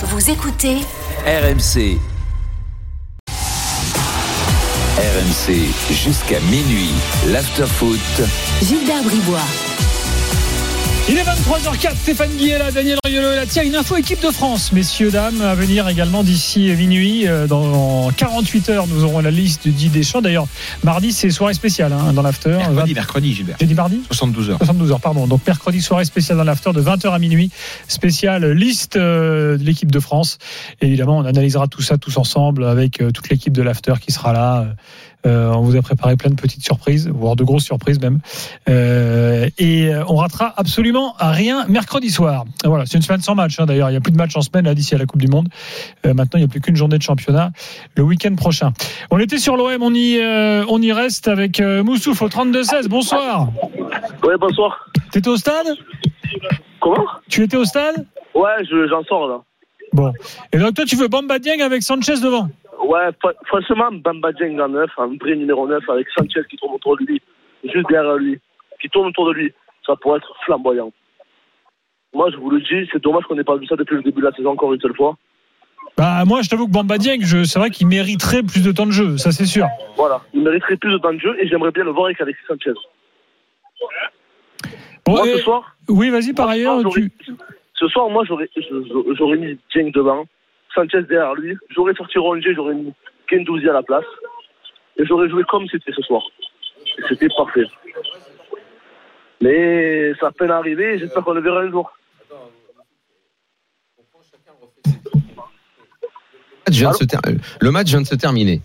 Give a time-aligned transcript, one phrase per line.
[0.00, 0.76] Vous écoutez
[1.26, 1.98] RMC.
[4.96, 5.54] RMC
[5.90, 6.92] jusqu'à minuit.
[7.26, 7.98] L'afterfoot.
[8.62, 9.40] Gilbert Bribois.
[11.10, 14.72] Il est 23h04, Stéphane Guiella, Daniel Riolo et la tiens, une info équipe de France,
[14.72, 17.26] messieurs, dames, à venir également d'ici minuit.
[17.26, 20.20] Euh, Dans 48 heures, nous aurons la liste de 10 Deschamps.
[20.20, 20.46] D'ailleurs,
[20.84, 22.50] mardi, c'est soirée spéciale hein, dans l'after.
[22.58, 23.56] Mercredi, mercredi, Gilbert.
[23.58, 24.58] J'ai dit mardi 72 heures.
[24.58, 25.26] 72 heures, pardon.
[25.26, 27.50] Donc mercredi, soirée spéciale dans l'after de 20h à minuit.
[27.88, 30.36] Spéciale liste euh, de l'équipe de France.
[30.82, 34.12] Et évidemment, on analysera tout ça tous ensemble avec euh, toute l'équipe de l'after qui
[34.12, 34.66] sera là.
[35.26, 38.20] Euh, on vous a préparé plein de petites surprises, voire de grosses surprises même.
[38.68, 42.44] Euh, et euh, on ratera absolument rien mercredi soir.
[42.64, 43.58] Voilà, c'est une semaine sans match.
[43.58, 45.20] hein, D'ailleurs, il n'y a plus de match en semaine là d'ici à la Coupe
[45.20, 45.48] du Monde.
[46.04, 47.50] Maintenant, il n'y a plus qu'une journée de championnat
[47.96, 48.72] le week-end prochain.
[49.10, 50.18] On était sur l'OM, on y,
[50.68, 52.88] on y reste avec Moussouf au 32-16.
[52.88, 53.48] Bonsoir.
[54.22, 54.88] Ouais, bonsoir.
[55.10, 55.66] T'étais au stade?
[56.80, 57.04] Comment?
[57.28, 58.06] Tu étais au stade?
[58.34, 59.38] Ouais, je- j'en sors là.
[59.92, 60.12] Bon.
[60.52, 62.48] Et donc toi, tu veux Bamba Dieng avec Sanchez devant?
[62.84, 63.08] Ouais,
[63.46, 67.04] franchement, Bamba Dieng en 9, un vrai numéro 9 avec Sanchez qui tourne autour de
[67.04, 67.20] lui,
[67.64, 68.38] juste derrière lui,
[68.80, 69.52] qui tourne autour de lui.
[69.86, 70.92] Ça pourrait être flamboyant.
[72.14, 74.20] Moi, je vous le dis, c'est dommage qu'on n'ait pas vu ça depuis le début
[74.20, 75.16] de la saison encore une seule fois.
[75.96, 78.92] Bah moi, je t'avoue que Bamba Dieng, c'est vrai qu'il mériterait plus de temps de
[78.92, 79.66] jeu, ça c'est sûr.
[79.96, 82.44] Voilà, il mériterait plus de temps de jeu et j'aimerais bien le voir avec Alexis
[82.46, 82.72] Sanchez.
[85.04, 87.12] Bon, moi, et- ce soir, Oui, vas-y, par moi, ce ailleurs, soir, tu...
[87.74, 90.26] ce soir, moi, j'aurais mis Dieng devant,
[90.78, 92.94] Sanchez derrière lui, j'aurais sorti Rongier, j'aurais mis
[93.28, 94.04] Kendouzi à la place,
[94.96, 96.22] et j'aurais joué comme c'était ce soir.
[97.08, 97.66] C'était parfait.
[99.40, 101.90] Mais ça a peine arrivé, j'espère qu'on le verra un jour.
[107.60, 108.60] Le match vient de se terminer.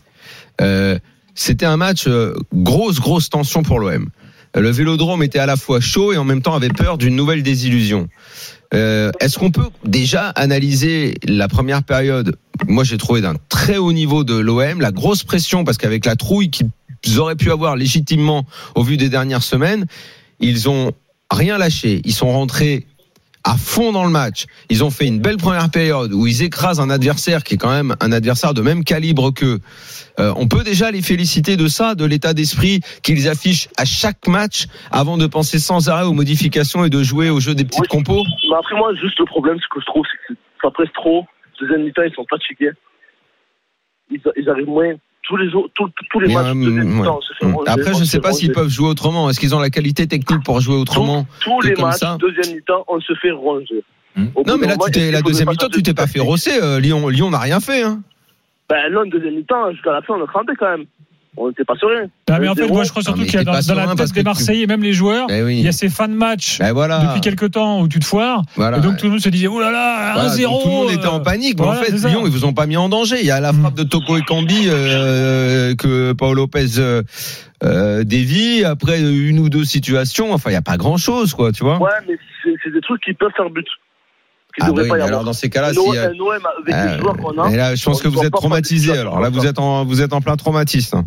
[0.61, 0.99] Euh,
[1.35, 4.09] C'était un match euh, grosse grosse tension pour l'OM.
[4.55, 7.41] Le Vélodrome était à la fois chaud et en même temps avait peur d'une nouvelle
[7.41, 8.07] désillusion.
[8.73, 12.37] Euh, Est-ce qu'on peut déjà analyser la première période?
[12.67, 16.15] Moi, j'ai trouvé d'un très haut niveau de l'OM, la grosse pression parce qu'avec la
[16.15, 18.45] trouille qu'ils auraient pu avoir légitimement
[18.75, 19.85] au vu des dernières semaines,
[20.39, 20.91] ils ont
[21.31, 22.01] rien lâché.
[22.05, 22.85] Ils sont rentrés
[23.43, 24.45] à fond dans le match.
[24.69, 27.71] Ils ont fait une belle première période où ils écrasent un adversaire qui est quand
[27.71, 29.59] même un adversaire de même calibre qu'eux.
[30.19, 34.27] Euh, on peut déjà les féliciter de ça, de l'état d'esprit qu'ils affichent à chaque
[34.27, 37.81] match avant de penser sans arrêt aux modifications et de jouer au jeu des petites
[37.81, 37.87] Oui.
[37.87, 38.23] compos.
[38.57, 41.25] Après, moi, juste le problème, ce que je trouve, c'est que ça presse trop.
[41.59, 42.71] Deuxième mi-temps, ils sont fatigués.
[44.11, 44.93] Ils, ils arrivent moins.
[45.23, 47.17] Tous les tous, tous les matchs, euh, deuxième mi-temps, ouais.
[47.17, 49.29] on se fait ronger, Après, je se sais pas s'ils peuvent jouer autrement.
[49.29, 52.55] Est-ce qu'ils ont la qualité technique pour jouer autrement Tous les comme matchs, ça deuxième
[52.55, 53.83] mi-temps, on se fait ronger.
[54.15, 54.25] Hmm.
[54.45, 56.51] Non, mais là, moment, tu la deuxième mi-temps, tu t'es de pas fait rosser.
[56.61, 57.83] euh, Lyon, Lyon n'a rien fait.
[57.83, 58.01] Hein.
[58.69, 60.85] Ben non, deuxième mi-temps, jusqu'à la fin, on a trempé quand même.
[61.35, 62.03] On n'était pas sur rien.
[62.29, 64.11] Ah, mais en fait, moi je crois surtout qu'il y a dans, la serein tête
[64.13, 65.57] des tu- Marseillais, et même les joueurs, Eh oui.
[65.57, 66.99] il y a ces fins de match Ben voilà.
[66.99, 68.43] depuis quelques temps où tu te foires.
[68.55, 68.77] Voilà.
[68.77, 70.45] Et donc tout le monde se disait, oh là là, 1-0.
[70.45, 71.59] Voilà, tout le monde était en euh, panique.
[71.59, 71.91] Mais en fait.
[72.07, 73.17] Lyon, ils vous ont pas mis en danger.
[73.19, 77.01] Il y a la frappe de Toko Ekambi euh, que Paul Lopez euh,
[77.63, 78.63] euh, dévie.
[78.63, 80.33] Après une ou deux situations.
[80.33, 81.51] Enfin, il y a pas grand chose, quoi.
[81.51, 81.79] Tu vois.
[81.81, 82.15] Ouais, mais
[82.63, 83.65] c'est des trucs qui peuvent faire but.
[84.61, 85.07] Ah devraient oui, pas y avoir.
[85.07, 86.29] alors dans ces cas-là, si, OM, euh, un OM
[86.61, 87.49] avec euh, les joueurs qu'on a.
[87.49, 88.95] et là, je pense que vous êtes traumatisé.
[88.95, 91.03] Alors là, vous êtes en vous êtes en plein traumatisme.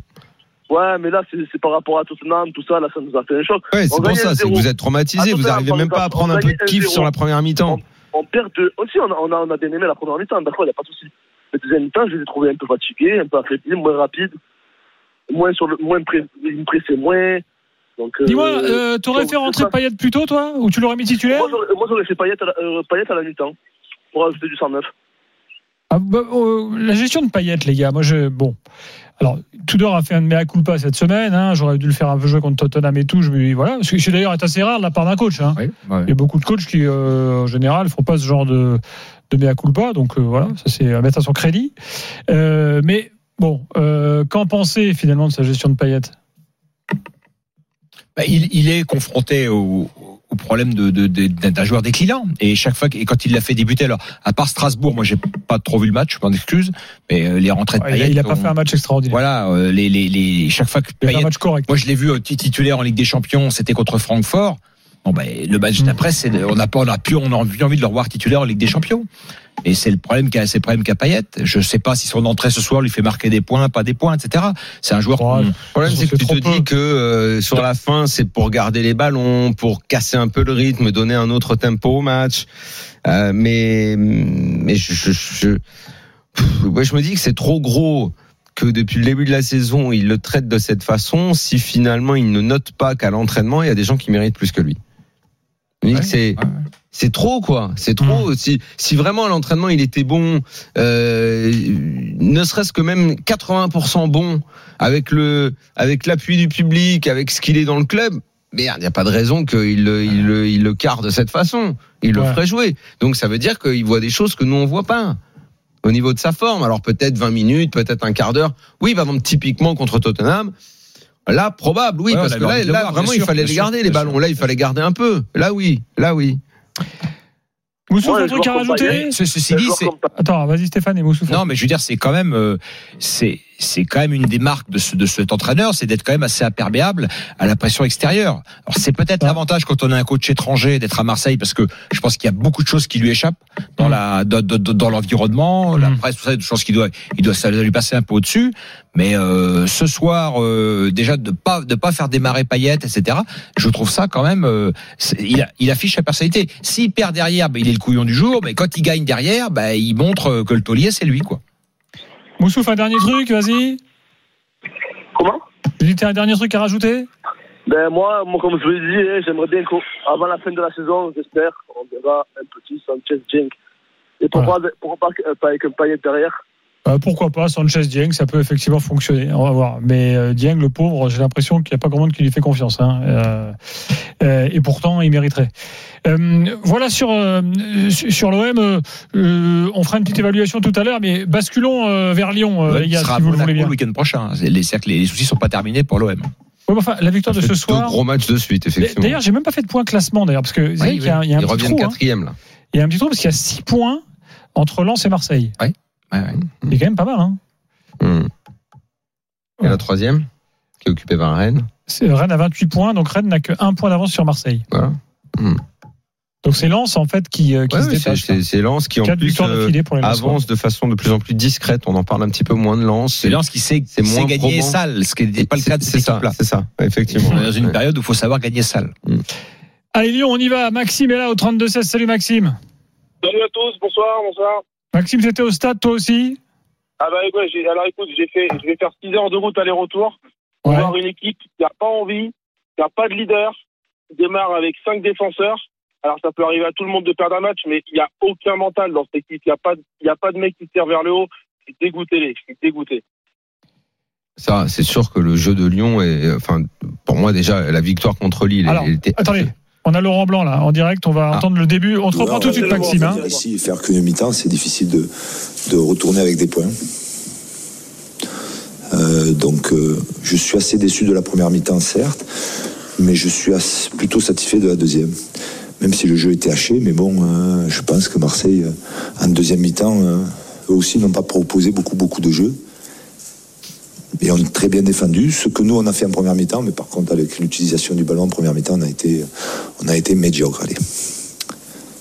[0.69, 3.37] Ouais, mais là, c'est par rapport à Tottenham, tout ça, là, ça nous a fait
[3.39, 3.63] un choc.
[3.73, 4.35] Ouais, c'est On pour ça.
[4.35, 4.55] C'est que 1-0.
[4.55, 5.31] vous êtes traumatisé.
[5.33, 6.89] Ah, Vous Tottenham, arrivez par même pas à prendre un peu de kiff 1-0.
[6.91, 7.79] sur la première mi-temps.
[8.13, 8.73] On perd de.
[8.79, 10.43] Aussi, on a, on a, on a bien aimé la première mi-temps.
[10.43, 11.07] D'accord, il n'y a pas de souci.
[11.53, 14.33] Le deuxième mi-temps, je les ai trouvés un peu fatigués, un peu affaiblis, moins rapides,
[15.33, 17.39] moins sur le, moins pré, ils me pressaient moins.
[17.99, 20.53] Euh, Dis-moi, euh, t'aurais fait rentrer Payet plus tôt, toi?
[20.57, 21.39] Ou tu l'aurais mis titulaire?
[21.39, 23.55] Moi, j'aurais- moi, j'aurais fait Payet à la, euh, Payet à la mi-temps
[24.13, 24.85] pour ajouter du 109.
[25.91, 28.29] Ah, bah, euh, La gestion de Payet, les gars, moi je.
[28.29, 28.57] Bon.
[29.19, 31.33] Alors, Tudor a fait un mea culpa cette semaine.
[31.33, 33.23] Hein, J'aurais dû le faire un peu jouer contre Tottenham et tout.
[33.23, 33.79] Je me dis, voilà.
[33.81, 35.41] Ce qui c'est d'ailleurs est assez rare de la part d'un coach.
[35.41, 35.55] Hein.
[35.57, 36.03] Oui, ouais.
[36.03, 38.79] Il y a beaucoup de coachs qui, euh, en général, font pas ce genre de,
[39.31, 39.93] de mea culpa.
[39.93, 41.73] Donc euh, voilà, ça c'est à mettre à son crédit.
[42.31, 46.01] Euh, mais bon, euh, qu'en penser finalement de sa gestion de Payet
[48.17, 49.89] Bah, il, il est confronté au,
[50.37, 52.27] au problème de, de, de- d'un joueur déclinant.
[52.41, 55.17] Et chaque fois, et quand il l'a fait débuter, alors à part Strasbourg, moi j'ai
[55.49, 56.71] pas trop vu le match, je m'en excuse,
[57.11, 59.13] mais euh, les rentrées de Il a, Payet, il a pas fait un match extraordinaire.
[59.13, 61.69] Voilà, euh, les, les, les, chaque fois que fait un Payet, match correct.
[61.69, 64.59] moi je l'ai vu petit titulaire en Ligue des Champions, c'était contre Francfort.
[65.07, 65.87] Bon ben le match Mm.
[65.87, 68.09] d'après, c'est on n'a pas, on a plus, on a envie envie de le revoir
[68.09, 69.05] titulaire en Ligue des Champions.
[69.65, 71.23] Et c'est le problème qu'a, c'est le problème qu'a Payet.
[71.43, 73.95] Je sais pas si son entrée ce soir lui fait marquer des points, pas des
[73.95, 74.47] points, etc.
[74.83, 75.21] C'est un joueur.
[75.23, 75.45] Ouais.
[75.45, 78.83] Le problème, c'est que tu te dis que euh, sur la fin, c'est pour garder
[78.83, 82.47] les ballons, pour casser un peu le rythme, donner un autre tempo au match.
[83.07, 85.49] Euh, mais mais je, je, je,
[86.35, 88.13] pff, ouais, je me dis que c'est trop gros
[88.57, 91.33] que depuis le début de la saison, il le traite de cette façon.
[91.33, 94.37] Si finalement, il ne note pas qu'à l'entraînement, il y a des gens qui méritent
[94.37, 94.77] plus que lui.
[95.85, 96.37] Ouais, c'est
[97.03, 97.11] ouais.
[97.11, 97.73] trop quoi.
[97.77, 98.35] C'est trop.
[98.35, 100.41] Si, si vraiment l'entraînement il était bon,
[100.79, 101.53] euh,
[102.19, 104.41] ne serait-ce que même 80% bon
[104.79, 108.15] avec le avec l'appui du public, avec ce qu'il est dans le club.
[108.53, 111.11] Merde, il n'y a pas de raison qu'il le, il le, il le carre de
[111.11, 111.77] cette façon.
[112.03, 112.75] Il le ferait jouer.
[113.01, 115.17] Donc ça veut dire qu'il voit des choses que nous on voit pas
[115.83, 116.63] au niveau de sa forme.
[116.63, 118.55] Alors peut-être 20 minutes, peut-être un quart d'heure.
[118.81, 120.53] Oui, par exemple typiquement contre Tottenham.
[121.29, 123.91] Là, probable, oui, Ouais, parce que là, voir, vraiment, il fallait les sûr, garder, les
[123.91, 124.13] ballons.
[124.13, 125.25] sûr, Là, il fallait garder un peu.
[125.35, 126.39] Là, oui, là, oui.
[127.91, 129.87] Moussouf, Ouais, un truc à rajouter Ceci dit, c'est
[130.17, 131.31] Attends, vas-y Stéphane et Moussouf.
[131.31, 132.57] non, mais je veux dire, c'est quand même, euh,
[132.99, 136.13] c'est c'est quand même une des marques de, ce, de cet entraîneur, c'est d'être quand
[136.13, 137.09] même assez imperméable
[137.39, 138.43] à la pression extérieure.
[138.67, 141.67] Alors c'est peut-être l'avantage quand on a un coach étranger d'être à Marseille, parce que
[141.93, 143.35] je pense qu'il y a beaucoup de choses qui lui échappent
[143.77, 143.91] dans Mm.
[143.91, 145.99] la dans, l'environnement, la Mm.
[145.99, 148.15] presse, tout ça, des choses qui doit il doit ça doit lui passer un peu
[148.15, 148.53] au-dessus.
[148.95, 153.19] Mais euh, ce soir, euh, déjà de pas de pas faire démarrer Payet, etc.
[153.59, 154.73] Je trouve ça quand même, euh,
[155.21, 156.49] il, a- il affiche sa personnalité.
[156.63, 158.41] S'il perd derrière, ben, il est le couillon du jour.
[158.43, 161.41] Mais quand il gagne derrière, ben, il montre euh, que le taulier c'est lui, quoi.
[162.41, 163.79] Moussouf, un dernier truc, vas-y.
[165.15, 165.41] Comment?
[165.81, 167.07] Dit, t'as un dernier truc à rajouter?
[167.67, 170.61] Ben moi, moi, comme je vous l'ai dit, hein, j'aimerais bien qu'avant la fin de
[170.61, 173.53] la saison, j'espère, on verra un petit Sanchez Jenk.
[174.21, 176.45] Et pourquoi, pourquoi pas, pas avec un paillet derrière?
[176.89, 179.33] Euh, Pourquoi pas Sanchez Dieng, ça peut effectivement fonctionner.
[179.33, 179.79] On va voir.
[179.83, 182.31] Mais euh, Dieng, le pauvre, j'ai l'impression qu'il n'y a pas grand monde qui lui
[182.31, 182.81] fait confiance.
[182.81, 183.01] Hein.
[183.03, 183.53] Euh,
[184.23, 185.49] euh, et pourtant, il mériterait.
[186.63, 187.09] Voilà sur
[187.91, 188.81] sur l'OM.
[189.15, 193.01] on fera une petite évaluation tout à l'heure, mais basculons vers Lyon, Ouais, les gars,
[193.01, 193.65] sera si vous le voulez bien.
[193.65, 194.31] le week-end prochain.
[194.35, 196.11] C'est- Les, que les, soucis sont pas terminés pour l'OM.
[196.11, 197.81] Ouais, mais enfin, la victoire de ce soir.
[197.83, 199.03] Deux gros matchs de suite, effectivement.
[199.03, 201.09] D'ailleurs, j'ai même pas fait de point classement d'ailleurs, parce que y a, il y
[201.09, 201.75] a un Ils petit trou.
[201.75, 201.89] hein.
[201.89, 202.35] quatrième, là.
[202.75, 204.01] Il y a un petit trou parce qu'il y a 6 points
[204.55, 205.53] entre Lens et Marseille.
[205.61, 205.73] Ouais,
[206.13, 206.21] ouais.
[206.71, 207.21] C'est quand même pas mal.
[207.21, 207.37] Hein.
[208.03, 208.29] Hum.
[209.61, 209.69] Et Ouais.
[209.71, 210.25] la troisième,
[210.81, 211.63] qui est occupée par Rennes.
[211.87, 214.63] C'est- Rennes a 28 points, donc Rennes n'a que 1 point d'avance sur Marseille.
[214.71, 214.93] Voilà.
[216.45, 218.23] Donc c'est Lens en fait qui, euh, qui Ouais, se détache.
[218.23, 221.11] c'est c'est Lens qui en 4 plus euh, pour les avance de façon de plus
[221.11, 221.83] en plus discrète.
[221.87, 223.15] On en parle un petit peu moins de Lens.
[223.15, 224.63] C'est Lens qui sait, c'est moins gagner probant.
[224.63, 226.33] sale, ce qui n'est pas le cas de cette ça, équipe-là.
[226.37, 227.31] c'est ça, effectivement.
[227.33, 227.73] On est dans une Ouais.
[227.73, 228.95] période où il faut savoir gagner sale.
[229.93, 230.71] Allez Lyon, on y va.
[230.71, 231.89] Maxime est là au 32-16.
[231.89, 232.57] Salut Maxime.
[233.25, 234.63] Salut à tous, bonsoir, bonsoir.
[234.97, 236.41] Maxime, c'était au stade toi aussi
[236.99, 239.57] Ah bah ouais, j'ai- alors écoute, j'ai fait, je vais faire 6 heures de route
[239.59, 240.19] aller-retour
[240.63, 240.79] pour Ouais.
[240.79, 243.53] voir une équipe qui n'a pas envie, qui n'a pas de leader,
[244.09, 245.59] qui démarre avec 5 défenseurs.
[246.03, 248.01] Alors ça peut arriver à tout le monde de perdre un match, mais il n'y
[248.01, 249.43] a aucun mental dans cette équipe.
[249.45, 251.13] Il n'y a, pas de- il y a pas de mec qui tire vers le
[251.13, 251.27] haut.
[251.61, 252.35] Je suis dégoûté, les.
[252.35, 253.03] Je suis dégoûté.
[254.37, 256.63] Ça, c'est sûr que le jeu de Lyon est, enfin,
[257.07, 259.13] pour moi déjà, la victoire contre Lille, Alors, elle était.
[259.17, 259.47] Attendez,
[259.87, 261.07] on a Laurent Blanc là en direct.
[261.07, 261.37] On va Ah.
[261.39, 261.97] entendre le début.
[261.97, 263.03] On te reprend tout de suite, Maxime.
[263.05, 263.17] hein.
[263.27, 265.09] Ici, faire qu'une mi-temps, c'est difficile de,
[265.71, 266.67] de retourner avec des points.
[268.95, 272.25] Euh, donc, euh, je suis assez déçu de la première mi-temps, certes,
[272.99, 275.11] mais je suis assez- plutôt satisfait de la deuxième.
[275.81, 279.29] Même si le jeu était haché, mais bon, euh, je pense que Marseille, euh, en
[279.29, 282.55] deuxième mi-temps, eux aussi n'ont pas proposé beaucoup, beaucoup de jeux.
[284.21, 286.63] Et on a très bien défendu ce que nous on a fait en première mi-temps,
[286.63, 289.25] mais par contre avec l'utilisation du ballon en première mi-temps, on a été,
[289.85, 290.63] on a été médiocre.
[290.63, 290.75] Allez.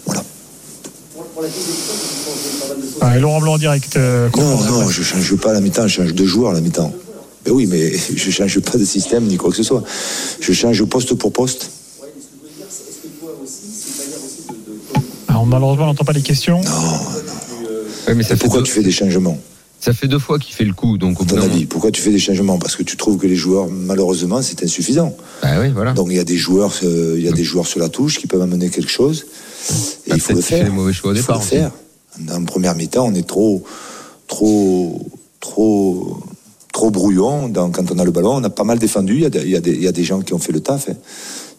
[0.06, 0.23] Voilà.
[3.01, 3.97] Ah, et Laurent Blanc en direct.
[3.97, 6.62] euh, Non, non, je change pas à la mi-temps, je change de joueur à la
[6.62, 6.94] mi-temps.
[7.45, 9.83] Mais oui, mais je change pas de système ni quoi que ce soit.
[10.39, 11.69] Je change poste pour poste.
[15.27, 16.62] Alors, malheureusement, on n'entend pas les questions.
[18.07, 19.38] Ouais, mais ça fait, Pourquoi deux, tu fais des changements?
[19.86, 22.12] Ça fait deux fois qu'il fait le coup, donc au ton avis, pourquoi tu fais
[22.12, 22.58] des changements?
[22.58, 25.15] Parce que tu trouves que les joueurs, malheureusement, c'est insuffisant.
[25.42, 25.94] Ah oui, voilà.
[25.94, 28.18] Donc il y a des joueurs, euh, il y a des joueurs sur la touche
[28.20, 29.25] qui peuvent amener quelque chose.
[30.08, 30.63] Et Bah, il faut le fait faire.
[30.65, 31.72] les mauvais choix au il faut le faire.
[32.32, 33.63] En première mi-temps, on est trop,
[34.27, 35.01] trop,
[35.39, 36.18] trop,
[36.74, 37.50] trop brouillon.
[37.50, 39.15] Dans- quand on a le ballon, on a pas mal défendu.
[39.15, 40.39] Il y a, des- il y a des, il y a des gens qui ont
[40.39, 40.89] fait le taf.
[40.89, 40.94] hein.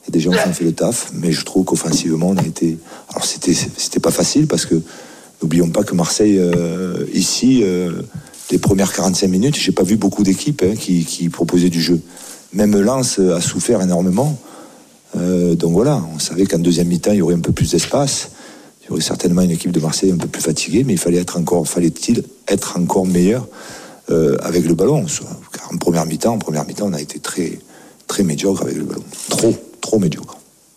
[0.02, 2.37] Il y a des gens qui ont fait le taf, mais je trouve qu'offensivement, on
[2.37, 2.78] a été.
[3.11, 4.80] Alors c'était, c'était pas facile parce que
[5.42, 8.02] n'oublions pas que Marseille euh, ici, euh,
[8.50, 12.00] les premières 45 minutes, j'ai pas vu beaucoup d'équipes hein, qui, proposaient du jeu.
[12.52, 14.38] Même Lens a souffert énormément.
[15.16, 18.30] Euh, donc voilà, on savait qu'en deuxième mi-temps, il y aurait un peu plus d'espace.
[18.82, 21.18] Il y aurait certainement une équipe de Marseille un peu plus fatiguée, mais il fallait
[21.18, 23.46] être encore, fallait-il être encore meilleur
[24.40, 25.04] avec le ballon.
[25.52, 27.58] Car en première mi-temps, en première mi-temps, on a été très,
[28.06, 29.02] très médiocre avec le ballon.
[29.28, 30.35] Trop, trop médiocre.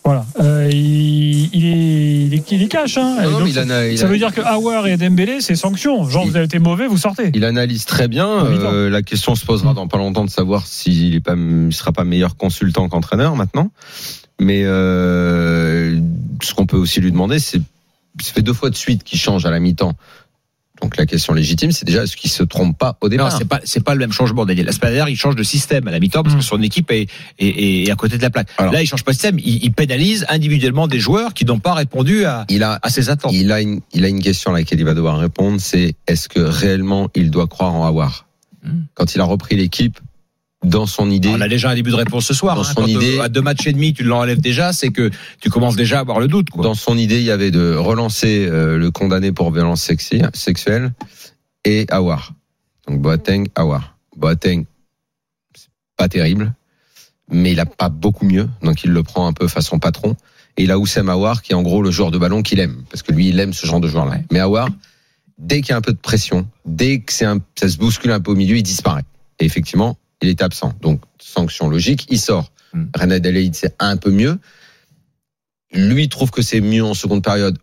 [0.09, 0.25] Voilà.
[0.41, 2.97] Euh, il, il est, il est, il est cash.
[2.97, 3.17] Hein.
[3.21, 5.39] Non, non, Donc, mais il, ana- il ça a- veut dire que Hauer et Dembélé,
[5.39, 6.09] c'est sanction.
[6.09, 7.29] Genre, vous avez été mauvais, vous sortez.
[7.35, 8.27] il analyse très bien.
[8.27, 12.05] Euh, la question se posera dans pas longtemps de savoir s'il pas, il sera pas
[12.05, 13.69] meilleur consultant qu'entraîneur maintenant.
[14.41, 15.99] Mais euh,
[16.41, 17.61] ce qu'on peut aussi lui demander, c'est
[18.19, 19.93] ça fait deux fois de suite qu'il change à la mi-temps.
[20.81, 23.31] Donc la question légitime, c'est déjà est-ce qu'il se trompe pas au départ?
[23.37, 24.65] c'est pas c'est pas le même changement, Daniel.
[24.65, 26.39] La semaine dernière, il change de système à la mi-temps parce Mm.
[26.39, 27.07] que son équipe est,
[27.39, 28.47] est, est à côté de la plaque.
[28.57, 28.71] Alors.
[28.73, 29.39] Là, il change pas de système.
[29.39, 33.09] Il, il pénalise individuellement des joueurs qui n'ont pas répondu à, Il a à ses
[33.09, 33.33] attentes.
[33.33, 36.29] il a une il a une question à laquelle il va devoir répondre, c'est est-ce
[36.29, 38.25] que réellement il doit croire en Awar
[38.61, 38.81] Hmm.
[38.93, 39.97] Quand il a repris l'équipe
[40.63, 42.55] dans son idée, On a déjà un début de réponse ce soir.
[42.55, 42.65] Dans hein.
[42.65, 45.49] son Quand, idée- euh, à deux matchs et demi, tu l'enlèves déjà, c'est que tu
[45.49, 46.49] commences déjà à avoir le doute.
[46.49, 46.63] Quoi.
[46.63, 49.89] dans son idée, il y avait de relancer euh, le condamné pour violence
[50.33, 50.93] sexuelle
[51.63, 52.33] et Awar.
[52.87, 53.97] Donc Boateng, Awar.
[54.17, 54.65] Boateng,
[55.55, 56.53] c'est pas terrible,
[57.31, 60.17] mais il a pas beaucoup mieux, donc il le prend un peu façon patron.
[60.57, 62.83] Et il a Oussem Awar qui est en gros le joueur de ballon qu'il aime,
[62.89, 64.11] parce que lui il aime ce genre de joueur-là.
[64.15, 64.25] Ouais.
[64.31, 64.67] Mais Awar,
[65.37, 68.11] dès qu'il y a un peu de pression, dès que c'est un, ça se bouscule
[68.11, 69.03] un peu au milieu, il disparaît.
[69.39, 70.73] Et effectivement, il est absent.
[70.81, 72.51] Donc sanction logique, il sort.
[72.73, 72.85] Hmm.
[72.95, 74.37] René Adelaide, c'est un peu mieux.
[75.71, 77.57] Lui trouve que c'est mieux en seconde période.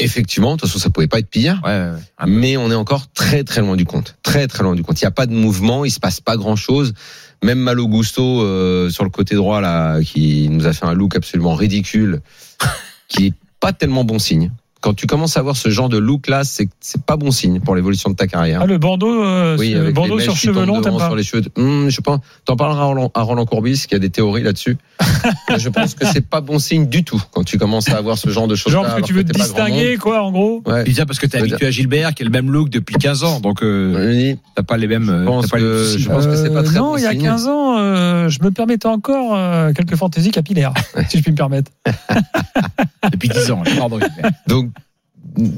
[0.00, 1.60] Effectivement, de toute façon, ça pouvait pas être pire.
[1.64, 2.00] Ouais, ouais, ouais.
[2.18, 2.30] Un peu.
[2.30, 4.16] Mais on est encore très très loin du compte.
[4.22, 5.00] Très très loin du compte.
[5.00, 6.94] Il n'y a pas de mouvement, il se passe pas grand chose.
[7.42, 11.16] Même Malo Gusto euh, sur le côté droit là, qui nous a fait un look
[11.16, 12.20] absolument ridicule,
[13.08, 14.52] qui est pas tellement bon signe.
[14.80, 17.58] Quand tu commences à avoir ce genre de look là, c'est c'est pas bon signe
[17.60, 18.60] pour l'évolution de ta carrière.
[18.62, 21.42] Ah, le bandeau, euh, Oui, bandeau les sur cheveux longs, t'aimes pas sur les cheveux.
[21.56, 22.20] Hum, je pense.
[22.44, 24.76] T'en parleras à Roland, à Roland Courbis, qui a des théories là-dessus.
[25.58, 28.28] Je pense que c'est pas bon signe du tout quand tu commences à avoir ce
[28.30, 28.72] genre de choses.
[28.72, 30.62] Genre parce que tu veux te distinguer, quoi, en gros.
[30.66, 30.84] Ouais.
[30.92, 33.40] Ça parce que t'es habitué à Gilbert, qui a le même look depuis 15 ans,
[33.40, 35.08] donc euh, dis, t'as pas les mêmes.
[35.08, 37.02] euh, Je pense pas que- je pense que c'est pas Euh, très Non, bon il
[37.02, 37.22] y a signe.
[37.22, 40.72] 15 ans, euh, je me permettais encore euh, quelques fantaisies capillaires,
[41.08, 41.70] si je puis me permettre.
[43.12, 43.62] depuis 10 ans.
[43.78, 44.30] Pardon, Gilbert.
[44.46, 44.67] Donc,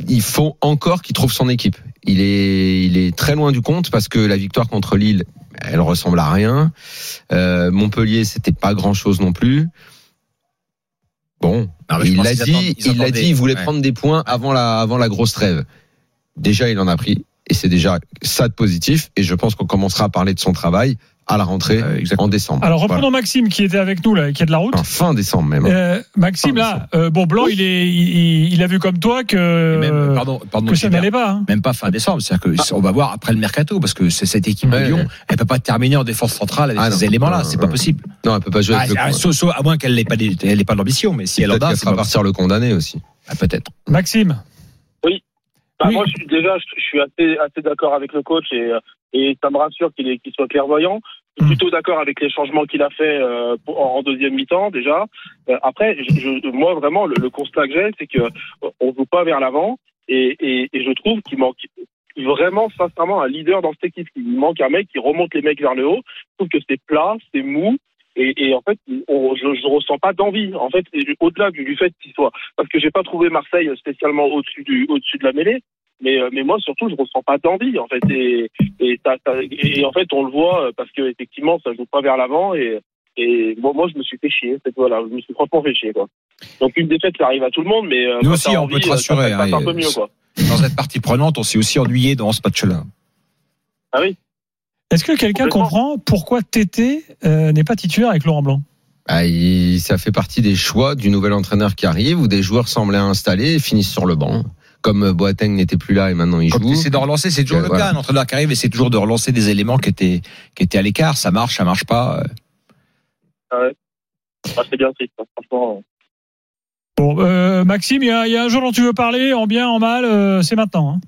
[0.08, 1.76] il faut encore qu'il trouve son équipe.
[2.04, 5.25] Il est, il est très loin du compte parce que la victoire contre Lille,
[5.60, 6.72] elle ressemble à rien.
[7.32, 9.68] Euh, Montpellier, c'était pas grand chose non plus.
[11.40, 13.62] Bon, Non, il l'a dit, il l'a dit, il voulait Ouais.
[13.62, 15.64] prendre des points avant la, avant la grosse trêve.
[16.37, 19.10] Déjà, il en a pris et c'est déjà ça de positif.
[19.16, 20.96] Et je pense qu'on commencera à parler de son travail
[21.32, 22.64] à la rentrée Euh, en décembre.
[22.64, 23.18] Alors reprenons Voilà.
[23.18, 24.75] Maxime qui était avec nous là, qui est de la route.
[24.75, 25.66] Enfin, fin décembre même.
[25.66, 25.70] hein.
[25.70, 29.78] Euh, Maxime là, euh, bon Blanc, il est, il, il a vu comme toi que
[29.78, 31.30] même, pardon, pardon, que ça n'allait pas.
[31.30, 31.44] hein.
[31.49, 34.46] Même pas fin décembre, c'est-à-dire que on va voir après le mercato, parce que cette
[34.49, 35.06] équipe Ouais, de Lyon, ouais.
[35.28, 38.04] elle peut pas terminer en défense centrale avec Ah, ces éléments-là, c'est pas possible.
[38.25, 40.04] Non, elle peut pas jouer Ah, avec le ah, sauf- sauf- à moins qu'elle n'ait
[40.04, 42.72] pas, elle ait pas d'ambition, mais si elle en a, fera pas partir le condamné
[42.72, 43.00] aussi.
[43.28, 43.70] Ah, peut-être.
[43.88, 44.28] Maxime.
[45.02, 45.22] Bah, Oui.
[45.92, 48.70] Moi, je suis, déjà, je, suis assez, assez d'accord avec le coach et,
[49.14, 51.00] et ça me rassure qu'il soit clairvoyant.
[51.38, 51.56] Je suis Mm.
[51.56, 55.06] plutôt d'accord avec les changements qu'il a fait euh, en, deuxième mi-temps déjà.
[55.49, 58.92] Euh, après, je, je- moi vraiment, le, le constat que j'ai, c'est que euh, on
[58.94, 61.56] joue pas vers l'avant et, et, et je trouve qu'il manque
[62.16, 64.08] vraiment sincèrement un leader dans cette équipe.
[64.16, 66.02] Il manque un mec qui remonte les mecs vers le haut.
[66.04, 67.76] Je trouve que c'est plat, c'est mou.
[68.16, 70.52] Et, et en fait, on, je ne ressens pas d'envie.
[70.54, 70.84] En fait,
[71.20, 74.84] au-delà du, du fait qu'il soit, parce que j'ai pas trouvé Marseille spécialement au-dessus du,
[74.90, 75.62] au-dessus de la mêlée.
[76.02, 78.00] Mais, euh, mais moi surtout, je ressens pas d'envie en fait.
[78.11, 82.00] Et, t'as- et en fait, on le voit euh, parce que effectivement, ça joue pas
[82.00, 82.54] vers l'avant.
[82.54, 82.80] Et,
[83.16, 84.57] et moi, moi, je me suis fait chier.
[84.76, 86.07] Voilà, je me suis franchement fait chier quoi.
[86.61, 88.75] Donc une défaite, ça arrive à tout le monde, mais euh, Nous aussi, on envie,
[88.75, 90.09] peut te rassurer, Ça, hein, un peu mieux quoi.
[90.37, 92.85] Dans cette partie prenante, on s'est aussi ennuyé dans ce match-là.
[93.92, 94.16] Ah oui.
[94.92, 98.62] Est-ce que quelqu'un comprend pourquoi Tété euh, n'est pas titulaire avec Laurent Blanc?
[99.07, 102.69] Ah, il- ça fait partie des choix du nouvel entraîneur qui arrive où des joueurs
[102.69, 104.45] semblaient installés et finissent sur le banc.
[104.82, 106.72] Comme euh, Boateng n'était plus là et maintenant il Quand tu joue.
[106.72, 107.84] essaies de relancer, c'est toujours Euh, le voilà.
[107.84, 107.90] cas.
[107.92, 110.20] Un entraîneur qui arrive, essaie toujours de relancer des éléments qui étaient,
[110.54, 111.16] qui étaient à l'écart.
[111.16, 112.22] Ça marche, ça marche pas.
[113.52, 113.68] Ah,
[114.70, 115.82] c'est bien triste, franchement.
[116.96, 119.32] Bon, euh, Maxime, il y, a, il y a un jour dont tu veux parler,
[119.32, 120.94] en bien, en mal, euh, c'est maintenant.
[120.94, 121.00] hein.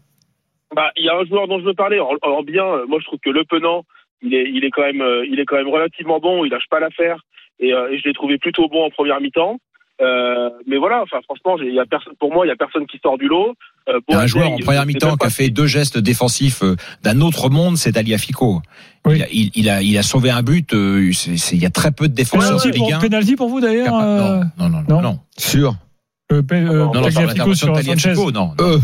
[0.74, 2.00] Bah, il y a un joueur dont je veux parler.
[2.00, 3.84] En, en bien, euh, moi je trouve que Le Penant,
[4.22, 6.44] il est, il est quand même, euh, il est quand même relativement bon.
[6.44, 7.20] Il lâche pas l'affaire
[7.60, 9.58] et, euh, et je l'ai trouvé plutôt bon en première mi-temps.
[10.00, 12.56] Euh, mais voilà, enfin franchement, j'ai- il y a personne, pour moi, il y a
[12.56, 13.54] personne qui sort du lot.
[13.88, 16.62] Euh, Il y a un joueur en première mi-temps qui a fait deux gestes défensifs
[16.62, 18.62] euh, d'un autre monde, c'est Aliafico.
[19.04, 19.16] Oui.
[19.16, 20.72] Il, a, il, il a, il a sauvé un but.
[20.72, 21.10] euh,
[21.52, 22.98] il y a très peu de défenseurs Penalty de Ligue pour, 1.
[23.00, 24.82] penalty pour vous d'ailleurs Non, non, non, non.
[24.88, 25.74] non, non, Sûr.
[26.32, 27.72] euh, pe- euh, Non, non, non, sur.
[27.72, 28.54] Taliafico, non.
[28.58, 28.64] non.
[28.64, 28.78] Euh,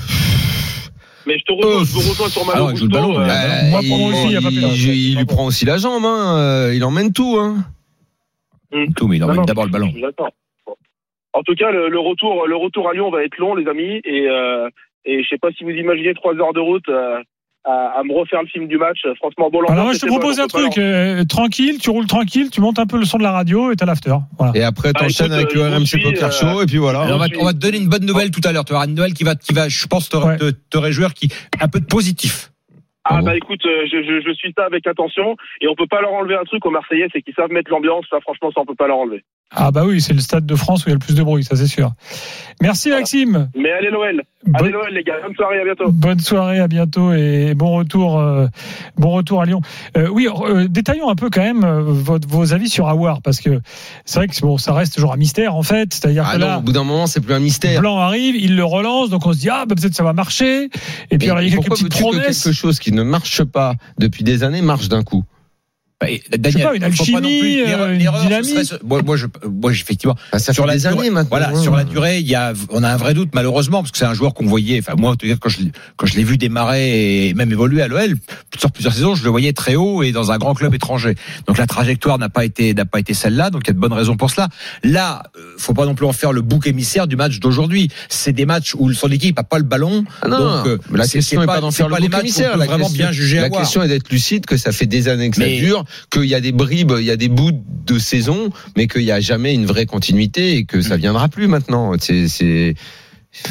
[1.26, 3.08] Mais je te rejoins, je vous rejoins sur ah Malo non, il joue le Gusto,
[3.08, 5.08] ballon, euh, il Moi, moi aussi, il y a pas il, pénalty.
[5.10, 6.70] il lui prend aussi la jambe, hein.
[6.72, 7.36] il emmène tout.
[7.40, 7.64] Hein.
[8.96, 9.92] Tout, mais il Non, emmène non, d'abord le ballon.
[10.16, 10.28] Bon.
[11.38, 14.00] En tout cas, le, le retour, le retour à Lyon va être long, les amis,
[14.04, 14.68] et euh,
[15.04, 17.18] et je sais pas si vous imaginez trois heures de route euh,
[17.64, 18.98] à, à me refaire le film du match.
[19.16, 19.60] Franchement, bon.
[19.68, 22.86] Alors moi, je te propose un truc, euh, tranquille, tu roules tranquille, tu montes un
[22.86, 24.14] peu le son de la radio et t'as l'after.
[24.38, 24.52] Voilà.
[24.56, 26.78] Et après, Bah, t'enchaînes écoute, avec euh, le je RMC Poker euh, Show et puis
[26.78, 27.02] voilà.
[27.14, 28.64] On, va, suis- on va te donner une bonne nouvelle tout à l'heure.
[28.64, 30.36] Tu auras une nouvelle qui va, qui va, je pense, te, Ouais.
[30.36, 31.28] te, te réjouir, qui
[31.60, 32.50] un peu de positif.
[33.10, 35.86] Ah Ah bah écoute, euh, je, je, je suis ça avec attention et on peut
[35.88, 38.04] pas leur enlever un truc aux Marseillais, c'est qu'ils savent mettre l'ambiance.
[38.10, 39.22] Ça, franchement, ça on peut pas leur enlever.
[39.50, 41.22] Ah bah oui, c'est le stade de France où il y a le plus de
[41.22, 41.92] bruit, ça c'est sûr.
[42.60, 43.00] Merci Voilà.
[43.00, 43.48] Maxime.
[43.56, 44.20] Mais allez Noël.
[44.44, 45.14] Bonne- Allez Noël les gars.
[45.24, 45.90] Bonne soirée, à bientôt.
[45.90, 48.46] Bonne soirée, à bientôt et bon retour, euh,
[48.98, 49.62] bon retour à Lyon.
[49.96, 53.40] Euh, oui, euh, détaillons un peu quand même euh, votre- vos avis sur Awar parce
[53.40, 53.60] que
[54.04, 55.94] c'est vrai que bon, ça reste toujours un mystère en fait.
[55.94, 57.80] C'est-à-dire Ah que non, là, au bout d'un moment, c'est plus un mystère.
[57.80, 60.64] Blanc arrive, il le relance, donc on se dit ah bah, peut-être ça va marcher.
[61.10, 62.44] Et puis Mais alors, il y a quelques petites veux-tu que promesses.
[62.44, 65.24] quelque chose qui ne marche pas depuis des années marche d'un coup?
[66.00, 68.64] Bah, et, Je sais Daniel, pas, une alchimie, plus- l'erreur- euh, une l'erreur, ce dynamique.
[68.66, 71.28] serait- Moi, moi, je, moi, effectivement, Ah, Ça sur fait la des durée, années maintenant.
[71.28, 71.60] Voilà, hein.
[71.60, 74.04] sur la durée, il y a, on a un vrai doute malheureusement parce que c'est
[74.04, 74.78] un joueur qu'on voyait.
[74.78, 77.50] Enfin, moi, en tout cas, quand je, l'ai- quand je l'ai vu démarrer et même
[77.50, 78.14] évoluer à l'OL
[78.56, 81.16] sur plusieurs saisons, je le voyais très haut et dans un grand club étranger.
[81.48, 83.50] Donc la trajectoire n'a pas été n'a pas été celle-là.
[83.50, 84.48] Donc il y a de bonnes raisons pour cela.
[84.84, 87.88] Là, euh, faut pas non plus en faire le bouc émissaire du match d'aujourd'hui.
[88.08, 90.04] C'est des matchs où son équipe a pas le ballon.
[90.22, 92.56] Ah non, donc euh, la question n'est pas d'en faire le bouc émissaire.
[92.56, 93.38] La vraiment question, bien juger.
[93.38, 96.24] la à question est d'être lucide, que ça fait des années que ça dure, qu'il
[96.26, 97.52] y a des bribes, il y a des bouts
[97.86, 101.00] de saison, mais qu'il n'y a jamais une vraie continuité et que ça Mm.
[101.00, 101.92] viendra plus maintenant.
[101.98, 102.74] C'est,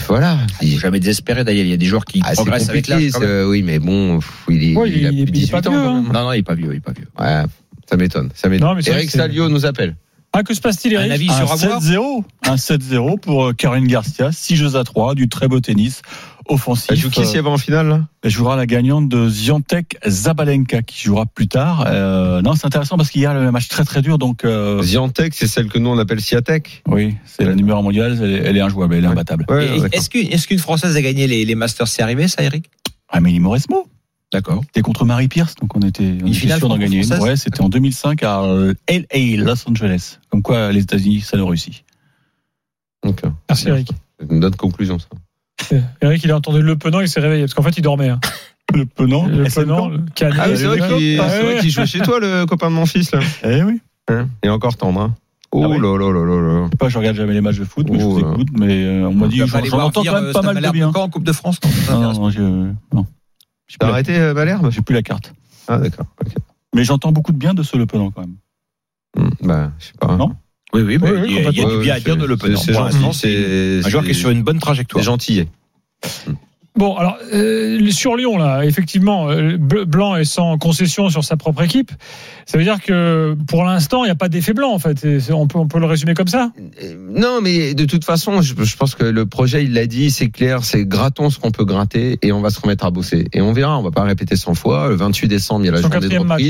[0.08, 0.38] voilà.
[0.62, 1.66] Il faut jamais désespérer d'ailleurs.
[1.66, 3.12] Il y a des joueurs qui Ah, progressent avec l'âge.
[3.48, 5.62] oui, mais bon, il, est, Ouais, il a il est- plus de il est pas
[5.62, 5.72] 18 ans.
[5.72, 6.04] vieux, hein.
[6.14, 7.08] Non, non, il est pas vieux, il est pas vieux.
[7.20, 7.44] Ouais,
[7.90, 8.80] ça m'étonne, ça m'étonne.
[8.86, 9.96] Eric Salio nous appelle.
[10.34, 13.54] Ah que se passe-t-il, Un Eric avis Un sur avoir 7-0, un 7-0 pour euh,
[13.54, 16.02] Karine Garcia, 6 jeux à 3, du très beau tennis
[16.50, 16.88] offensif.
[16.90, 18.02] Elle joue qui s'il y Euh, va en finale là?
[18.24, 21.86] elle jouera la gagnante de Ziantek Zabalenka qui jouera plus tard.
[21.88, 24.82] Euh, non, c'est intéressant parce qu'il y a le match très très dur, donc euh,
[24.82, 26.84] Ziantec, c'est celle que nous on appelle Siatec.
[26.88, 29.46] oui, c'est la numéro mondiale, elle est, elle est injouable, elle est imbattable.
[29.50, 29.70] Ouais.
[29.92, 32.70] Est-ce qu'une est-ce qu'une française a gagné les, les Masters C'est arrivé ça, Eric?
[33.10, 33.88] Amélie Mauresmo,
[34.34, 34.62] D'accord.
[34.66, 37.14] c'était contre Marie Pierce, donc on était, on était finale sûr d'en gagner une.
[37.22, 40.18] Ouais, c'était en 2005 à euh, LA, Los Angeles.
[40.30, 41.84] Comme quoi, les États-Unis, ça nous réussit.
[43.06, 43.12] Euh,
[43.48, 43.90] Merci Eric.
[44.20, 45.06] c'est une bonne conclusion ça.
[46.02, 48.10] Eric, il a entendu le penant, il s'est réveillé parce qu'en fait il dormait.
[48.10, 48.20] Hein.
[48.74, 50.40] Le penant, Le penant, le canet.
[50.42, 53.12] Ah oui, c'est vrai le- qu'il Ah jouait chez toi, le copain de mon fils
[53.12, 53.20] là.
[53.44, 53.80] Eh oui.
[54.10, 55.02] Hein Il est encore tendre.
[55.02, 55.16] Hein.
[55.54, 55.78] Oh Ah oui.
[55.80, 56.64] là là là là là.
[56.66, 58.48] Je sais pas, je regarde jamais les matchs de foot, mais je Oh, vous écoute,
[58.60, 60.92] mais euh, on m'a dit, j'en entends quand même pas mal de bien.
[60.94, 62.42] Caen en Coupe de France non, ça Non, je,
[62.94, 63.06] non.
[63.80, 65.34] T'as arrêté euh, Valère j'ai plus la carte.
[65.70, 66.06] Ah d'accord.
[66.76, 68.36] Mais j'entends beaucoup de bien de ce Le Penant quand même.
[69.18, 70.16] Hmm, Bah, je sais pas.
[70.18, 70.36] Non?
[70.74, 72.18] Oui, oui, mais Oui, oui, il y a, il y a du bien à dire
[72.18, 72.76] de Le C'est-
[73.86, 75.02] un joueur qui est sur une bonne trajectoire.
[75.04, 75.46] C'est gentil.
[76.76, 81.64] Bon, alors euh, sur Lyon là, effectivement, euh, Blanc est sans concession sur sa propre
[81.64, 81.92] équipe.
[82.46, 85.04] Ça veut dire que pour l'instant, il n'y a pas d'effet blanc en fait.
[85.32, 86.52] On peut on peut le résumer comme ça?
[86.84, 90.12] Euh, Non, mais de toute façon, je, je pense que le projet, il l'a dit,
[90.12, 93.28] c'est clair, c'est grattons ce qu'on peut gratter et on va se remettre à bosser.
[93.34, 94.90] Et on verra, on va pas répéter 100 fois.
[94.90, 96.42] Le 28 décembre, il y a la journée de quatrième match.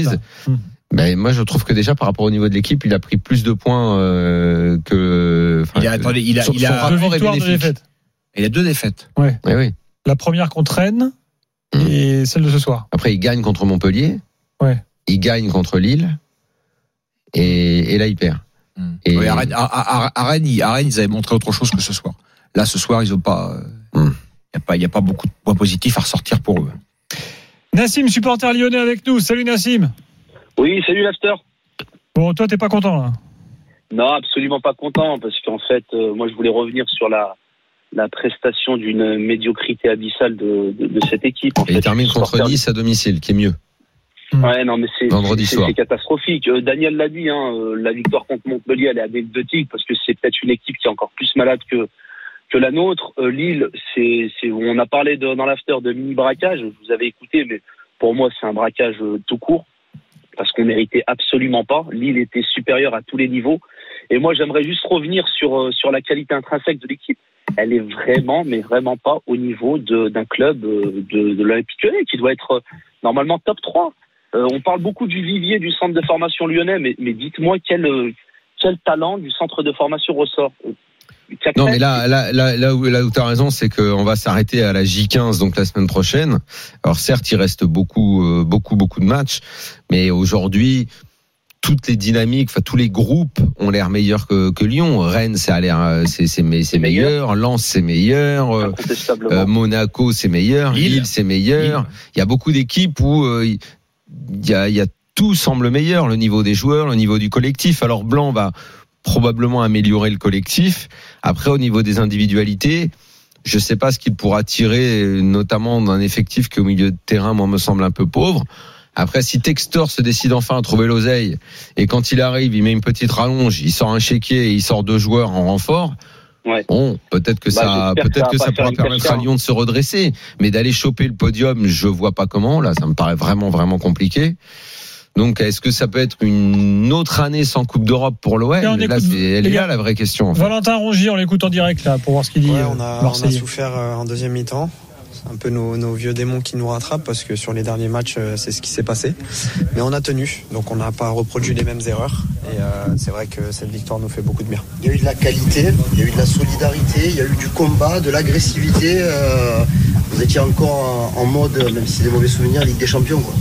[0.93, 3.17] Mais moi, je trouve que déjà, par rapport au niveau de l'équipe, il a pris
[3.17, 5.63] plus de points euh, que.
[5.75, 7.83] Il a, que- attendez, il a, son- il son a, rapport Deux victoires, deux défaites.
[8.37, 9.09] il a deux défaites.
[9.17, 9.71] Oui, oui.
[10.05, 11.11] La première contre Rennes
[11.75, 11.85] Hmm.
[11.89, 12.87] et celle de ce soir.
[12.93, 14.21] Après, il gagne contre Montpellier.
[14.61, 14.81] Ouais.
[15.07, 16.17] Il gagne contre Lille.
[17.33, 18.37] Et, et là, il perd.
[19.05, 19.65] Et- Oui, à, Rennes, à-
[20.05, 22.13] à- à Rennes, ils- à Rennes, ils avaient montré autre chose que ce soir.
[22.55, 23.51] Là, ce soir, ils ont pas.
[23.53, 23.63] euh,
[23.95, 24.05] Il Hmm.
[24.09, 24.13] n'y
[24.55, 26.71] a pas, il y a pas beaucoup de points positifs à ressortir pour eux.
[27.73, 29.19] Nassim, supporter lyonnais avec nous.
[29.19, 29.91] Salut Nassim.
[30.57, 31.33] Oui, salut l'after.
[32.15, 33.11] Bon, toi t'es pas content là.
[33.91, 37.35] Non, absolument pas content parce qu'en fait, euh, moi je voulais revenir sur la
[37.93, 41.57] la prestation d'une médiocrité abyssale de, de, de cette équipe.
[41.57, 43.53] En Et il termine contre Nice à domicile, qui est mieux.
[44.33, 45.67] Ouais, non, mais c'est Vendredi c'est- soir.
[45.69, 46.49] c'est catastrophique.
[46.49, 49.93] Euh, Daniel l'a dit, hein, euh, la victoire contre Montpellier, elle est anecdotique parce que
[50.05, 51.87] c'est peut-être une équipe qui est encore plus malade que
[52.49, 53.13] que la nôtre.
[53.19, 56.59] Euh, Lille, c'est c'est on a parlé de, dans l'after de mini braquage.
[56.61, 57.61] Vous avez écouté, mais
[57.99, 59.65] pour moi c'est un braquage euh, tout court
[60.37, 61.85] parce qu'on méritait absolument pas.
[61.91, 63.59] Lille était supérieure à tous les niveaux.
[64.09, 67.19] Et moi j'aimerais juste revenir sur euh, sur la qualité intrinsèque de l'équipe.
[67.55, 72.17] Elle est vraiment, mais vraiment pas au niveau d'un club euh, de, de l'Olympique qui
[72.17, 72.59] doit être euh,
[73.03, 73.93] normalement top 3.
[74.35, 78.13] Euh, on parle beaucoup du vivier du centre de formation lyonnais, mais, mais dites-moi quel,
[78.59, 80.51] quel talent du centre de formation ressort.
[81.57, 84.15] Non, mais là, là, là, là où, là où tu as raison, c'est qu'on va
[84.15, 86.39] s'arrêter à la J15, donc la semaine prochaine.
[86.83, 89.39] Alors certes, il reste beaucoup, euh, beaucoup, beaucoup de matchs,
[89.91, 90.87] mais aujourd'hui,
[91.61, 94.99] toutes les dynamiques, enfin tous les groupes ont l'air meilleurs que, que Lyon.
[94.99, 97.35] Rennes, ça a l'air, euh, c'est c'est me- c'est meilleur.
[97.35, 98.51] Lens, c'est meilleur.
[98.55, 98.71] euh,
[99.45, 100.71] Monaco, c'est meilleur.
[100.73, 100.93] Lille.
[100.93, 101.87] Lille, c'est meilleur.
[102.15, 103.59] Il y a beaucoup d'équipes où euh, il
[104.49, 104.85] y a, il y a
[105.15, 107.83] tout semble meilleur, le niveau des joueurs, le niveau du collectif.
[107.83, 108.51] Alors Blanc va
[109.07, 110.89] probablement améliorer le collectif.
[111.23, 112.91] Après, au niveau des individualités,
[113.45, 117.33] je sais pas ce qu'il pourra tirer, notamment d'un effectif qui au milieu de terrain,
[117.33, 118.43] moi, me semble un peu pauvre.
[118.95, 121.37] Après, si Textor se décide enfin à trouver l'oseille,
[121.77, 124.61] et quand il arrive, il met une petite rallonge, il sort un chéquier et il
[124.61, 125.95] sort deux joueurs en renfort,
[126.45, 126.65] Ouais.
[126.67, 129.21] bon, peut-être que Bah, ça, j'espère que peut-être ça que ça pourra permettre à casse-tête.
[129.21, 130.13] Lyon de se redresser.
[130.41, 132.61] Mais d'aller choper le podium, je vois pas comment.
[132.61, 134.35] Là, ça me paraît vraiment, vraiment compliqué.
[135.17, 138.37] Donc, est-ce que ça peut être une autre année sans Coupe d'Europe pour on
[138.77, 140.29] Là, écoute- c'est- elle est là la vraie question.
[140.29, 140.41] En fait.
[140.41, 142.51] Valentin Rongier, on l'écoute en direct là pour voir ce qu'il dit.
[142.51, 143.37] Ouais, euh, on, a, on a Marseillais.
[143.39, 144.69] souffert euh, en deuxième mi-temps.
[145.13, 147.87] C'est un peu nos, nos vieux démons qui nous rattrapent parce que sur les derniers
[147.87, 149.15] matchs, euh, c'est ce qui s'est passé.
[149.75, 152.23] Mais on a tenu, donc on n'a pas reproduit les mêmes erreurs.
[152.53, 154.61] Et euh, c'est vrai que cette victoire nous fait beaucoup de bien.
[154.83, 157.15] Il y a eu de la qualité, il y a eu de la solidarité, il
[157.15, 158.97] y a eu du combat, de l'agressivité.
[158.99, 159.63] euh,
[160.11, 163.19] vous étiez encore en, en mode, même si c'est des mauvais souvenirs, Ligue des Champions.
[163.19, 163.33] Quoi.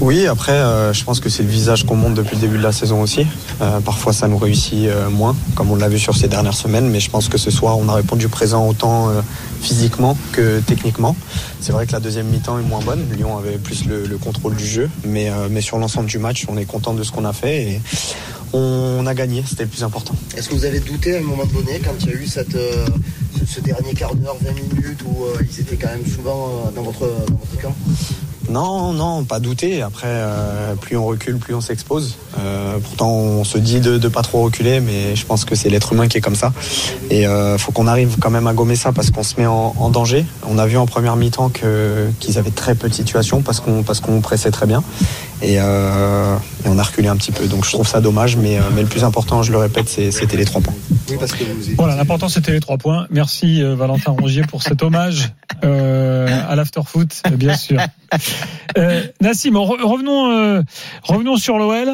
[0.00, 2.62] Oui, après, euh, je pense que c'est le visage qu'on monte depuis le début de
[2.62, 3.26] la saison aussi.
[3.62, 6.88] Euh, parfois, ça nous réussit euh, moins, comme on l'a vu sur ces dernières semaines.
[6.90, 9.10] Mais je pense que ce soir, on a répondu présent autant
[9.62, 11.16] physiquement que techniquement.
[11.60, 13.04] C'est vrai que la deuxième mi-temps est moins bonne.
[13.16, 14.90] Lyon avait plus le, le contrôle du jeu.
[15.06, 15.30] Mais,
[15.60, 17.62] sur l'ensemble du match, on est content de ce qu'on a fait.
[17.62, 17.80] Et
[18.52, 20.14] on a gagné, c'était le plus important.
[20.36, 23.60] Est-ce que vous avez douté à un moment donné quand il y a eu ce,
[23.60, 27.08] dernier quart d'heure, 20 minutes où ils étaient quand même souvent dans votre
[27.62, 27.74] camp?
[28.48, 29.82] Non, non, pas douter.
[29.82, 32.16] Après, euh, plus on recule, plus on s'expose.
[32.38, 35.70] Euh, pourtant, on se dit de ne pas trop reculer, mais je pense que c'est
[35.70, 36.52] l'être humain qui est comme ça.
[37.10, 39.90] Et euh, faut qu'on arrive quand même à gommer ça parce qu'on se met en,
[39.90, 40.24] danger.
[40.48, 44.00] On a vu en première mi-temps qu'ils avaient très peu de situations parce qu'on parce
[44.00, 44.82] qu'on pressait très bien.
[45.46, 47.46] Et, euh, et on a reculé un petit peu.
[47.46, 50.36] Donc je trouve ça dommage, mais, euh, mais le plus important, je le répète, c'était
[50.38, 50.72] les trois points.
[51.10, 53.06] Oui, parce que vous étiez- Voilà, l'important c'était les trois points.
[53.10, 57.78] Merci euh, Valentin Rongier pour cet hommage euh, à l'afterfoot, bien sûr.
[58.78, 60.62] Euh, Nassim, re- revenons, euh,
[61.02, 61.88] revenons sur l'OL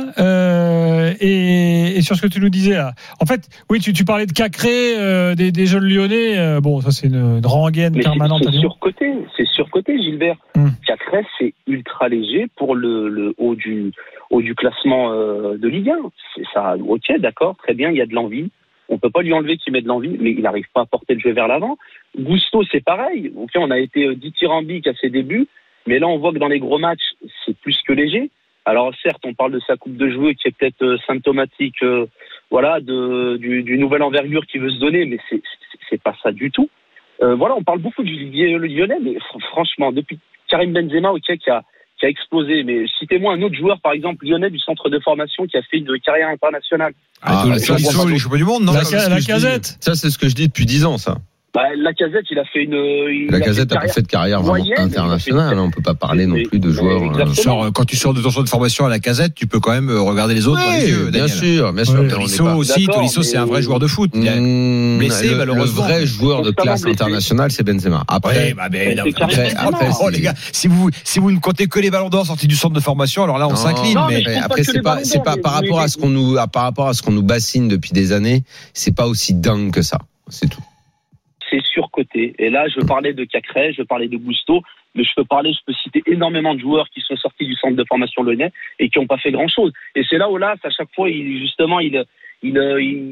[1.10, 2.92] euh, et, et sur ce que tu nous disais là.
[3.20, 6.38] En fait, oui, tu, tu parlais de Cacré, euh, des, des jeunes Lyonnais.
[6.38, 10.36] euh, bon, ça c'est une, une rengaine Mais permanente c'est surcoté, c'est surcoté, Gilbert.
[10.54, 10.68] Hmm.
[10.86, 13.92] Cacrès, c'est ultra léger pour le, le haut du
[14.30, 15.96] haut du classement de Ligue 1.
[16.36, 18.50] C'est ça, ok, d'accord, très bien, il y a de l'envie.
[18.88, 21.14] On peut pas lui enlever qu'il met de l'envie, mais il n'arrive pas à porter
[21.14, 21.78] le jeu vers l'avant.
[22.18, 23.32] Gusto, c'est pareil.
[23.36, 25.46] Ok, on a été dithyrambique à ses débuts,
[25.86, 28.30] mais là, on voit que dans les gros matchs, c'est plus que léger.
[28.64, 32.06] Alors certes, on parle de sa coupe de jeu qui est peut-être euh, symptomatique, euh,
[32.50, 33.62] voilà, de, du,
[34.02, 35.40] envergure qu'il veut se donner, mais c'est
[35.88, 36.68] c'est- pas ça du tout.
[37.22, 38.14] Euh, voilà, on parle beaucoup du
[38.68, 40.18] lyonnais, mais fr- franchement, depuis
[40.48, 41.62] Karim Benzema, ok, qui a,
[41.98, 45.46] qui a explosé, mais citez-moi un autre joueur, par exemple, lyonnais du centre de formation
[45.46, 46.92] qui a fait une carrière internationale.
[47.22, 49.76] Ah, Ah, ça, ça, les champions du monde, non La, la casette.
[49.80, 51.16] Ça, c'est ce que je dis depuis 10 ans, ça.
[51.62, 52.72] Bah, la casette, il a fait une.
[52.72, 54.82] il La a fait casette une n'a pas carrière- fait de carrière vraiment moyenne, a
[54.82, 55.52] internationale.
[55.52, 55.62] une- hein.
[55.66, 57.02] On peut pas parler non plus de joueurs.
[57.02, 59.60] euh, sors, quand tu sors de ton centre de formation à la casette, tu peux
[59.60, 61.10] quand même euh, regarder les autres dans les yeux.
[61.10, 61.28] bien Daniel.
[61.28, 62.08] sûr, bien sûr.
[62.08, 64.10] Tolisso aussi, Tolisso c'est un vrai joueur de foot.
[64.14, 65.82] A- Mmh, blessé, le, le malheureusement.
[65.82, 68.04] vrai joueur de classe internationale, c'est Benzema.
[68.08, 69.60] Après, Ouais, bah, mais, non, C'est Karim après, Benzema.
[69.68, 72.24] après, Oh c'est- les gars, si vous si vous ne comptez que les ballons d'or
[72.24, 73.98] sortis du centre de formation, alors là on s'incline.
[74.08, 76.88] Mais après, c'est pas, c'est pas par rapport à ce qu'on nous, à- par rapport
[76.88, 79.98] à ce qu'on nous bassine depuis des années, c'est pas aussi dingue que ça.
[80.28, 80.62] C'est tout.
[81.50, 82.34] C'est surcoté.
[82.38, 84.62] Et là, je parlais de Cacré, je parlais de Gusto,
[84.94, 87.76] mais je peux parler, je peux citer énormément de joueurs qui sont sortis du centre
[87.76, 89.72] de formation lyonnais et qui n'ont pas fait grand-chose.
[89.94, 92.04] Et c'est là où là, à chaque fois, il, justement, il,
[92.42, 92.56] il,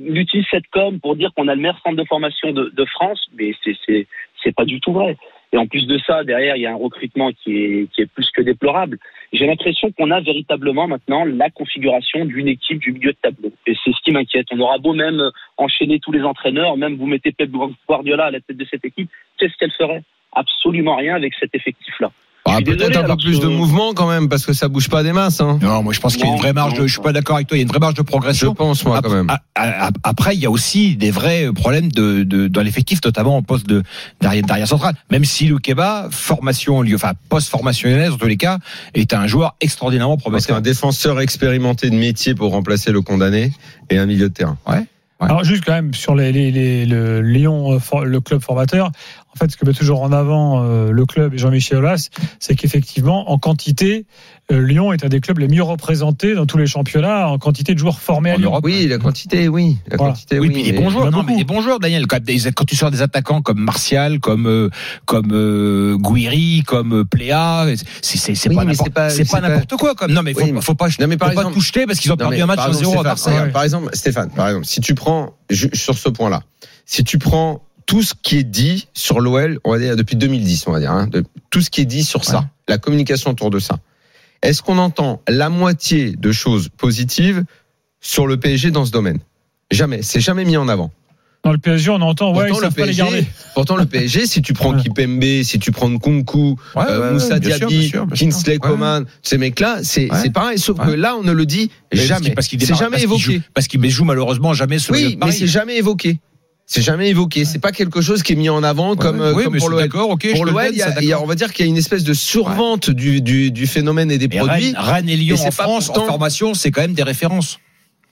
[0.09, 2.85] il utilise cette com pour dire qu'on a le meilleur centre de formation de, de
[2.85, 4.07] France, mais c'est
[4.43, 5.17] c'est pas du tout vrai.
[5.53, 8.43] Et en plus de ça, derrière, il y a un recrutement qui est plus que
[8.43, 8.99] déplorable.
[9.33, 13.51] J'ai l'impression qu'on a véritablement maintenant la configuration d'une équipe du milieu de tableau.
[13.67, 14.47] Et c'est ce qui m'inquiète.
[14.51, 15.23] On aura beau même
[15.57, 17.51] enchaîner tous les entraîneurs, même vous mettez Pep
[17.89, 20.03] Guardiola à la tête de cette équipe, qu'est-ce qu'elle ferait?
[20.33, 22.13] Absolument rien avec cet effectif-là.
[22.45, 24.89] Ah, Je Peut-être un peu plus que- de mouvement quand même, parce que ça bouge
[24.89, 25.41] pas des masses.
[25.43, 25.59] Hein.
[25.61, 26.73] non, moi je pense qu'il y a une vraie marge.
[26.75, 27.57] De, je suis pas d'accord avec toi.
[27.59, 28.55] Il y a une vraie marge de Je progression.
[28.55, 29.29] pense moi quand même.
[29.29, 33.01] Ap- a- a- Après, il y a aussi des vrais problèmes de, de, dans l'effectif,
[33.05, 33.83] notamment en poste de
[34.23, 34.95] d'arrière d'arrière central.
[35.11, 38.59] Même si Loukeba, formation, lieu- enfin post-formation lyonnaise, en tous les cas,
[38.95, 40.57] est un joueur extraordinairement Parce prometteur.
[40.57, 43.53] qu'un défenseur expérimenté de métier pour remplacer le condamné
[43.91, 44.57] et un milieu de terrain.
[45.21, 48.93] Alors juste quand même sur les, les, les- le Lyon, euh, le club formateur.
[49.41, 52.09] En fait, ce que met toujours en avant euh, le club et Jean-Michel Aulas,
[52.41, 54.05] c'est qu'effectivement, en quantité,
[54.51, 57.73] euh, Lyon est un des clubs les mieux représentés dans tous les championnats en quantité
[57.75, 58.51] de joueurs formés à En Lyon.
[58.51, 58.65] Europe.
[58.65, 59.77] Oui, la quantité, oui.
[59.87, 60.15] La Voilà.
[60.15, 60.55] quantité, Oui, oui.
[60.55, 62.07] puis des mais- bons joueurs, non, mais des bons joueurs, Daniel.
[62.09, 62.19] Quand,
[62.67, 64.71] tu sors des attaquants comme Martial, comme euh,
[65.05, 67.67] comme euh, Guiri, comme Pléa,
[68.03, 69.95] c'est c'est c'est Oui, pas n'importe pas- pas quoi.
[69.95, 71.61] Comme non, mais faut, Oui, mais- faut pas Non, mais par faut pas exemple- tout
[71.61, 73.53] jeter parce qu'ils ont Non, perdu mais un match par exemple, 1-0 à Stéphane, Marseille.
[73.53, 75.35] Par exemple, Stéphane, par exemple, si tu prends,
[75.75, 76.43] sur ce point-là,
[76.87, 80.65] si tu prends tout ce qui est dit sur l'OL, on va dire depuis 2010,
[80.67, 83.49] on va dire, hein, de- tout ce qui est dit sur ça, la communication autour
[83.49, 83.79] de ça,
[84.43, 87.45] est-ce qu'on entend la moitié de choses positives
[88.01, 89.19] sur le PSG dans ce domaine?
[89.71, 90.91] Jamais, c'est jamais mis en avant.
[91.45, 93.27] Dans le PSG, on entend, ouais, ils Pourtant, le savent pas les PSG, garder.
[93.55, 94.83] pourtant, le PSG, si tu prends Ouais.
[94.83, 98.27] Kipembe, si tu prends Nkunku, Ouais, euh, ouais, Moussa Diaby, bien sûr, bien sûr.
[98.27, 98.59] Kinsley Ouais.
[98.59, 100.19] Coman, ces mecs-là, c'est Ouais.
[100.21, 102.27] c'est pareil, sauf que là, on ne le dit jamais.
[102.27, 103.23] qu'il- parce qu'il C'est jamais parce qu'il évoqué.
[103.37, 106.19] joue- Parce qu'il joue malheureusement jamais le Oui, mais c'est jamais évoqué.
[106.71, 107.47] C'est jamais évoqué.
[107.47, 109.81] C'est pas quelque chose qui est mis en avant comme, euh, oui, comme pour l'OL.
[109.81, 113.23] d'accord, ok, Pour l'OL, on va dire qu'il y a une espèce de survente du,
[113.23, 114.67] du, du phénomène et des produits.
[114.67, 117.59] Rennes, Rennes et Lyon Et en France, en formation, c'est quand même des références.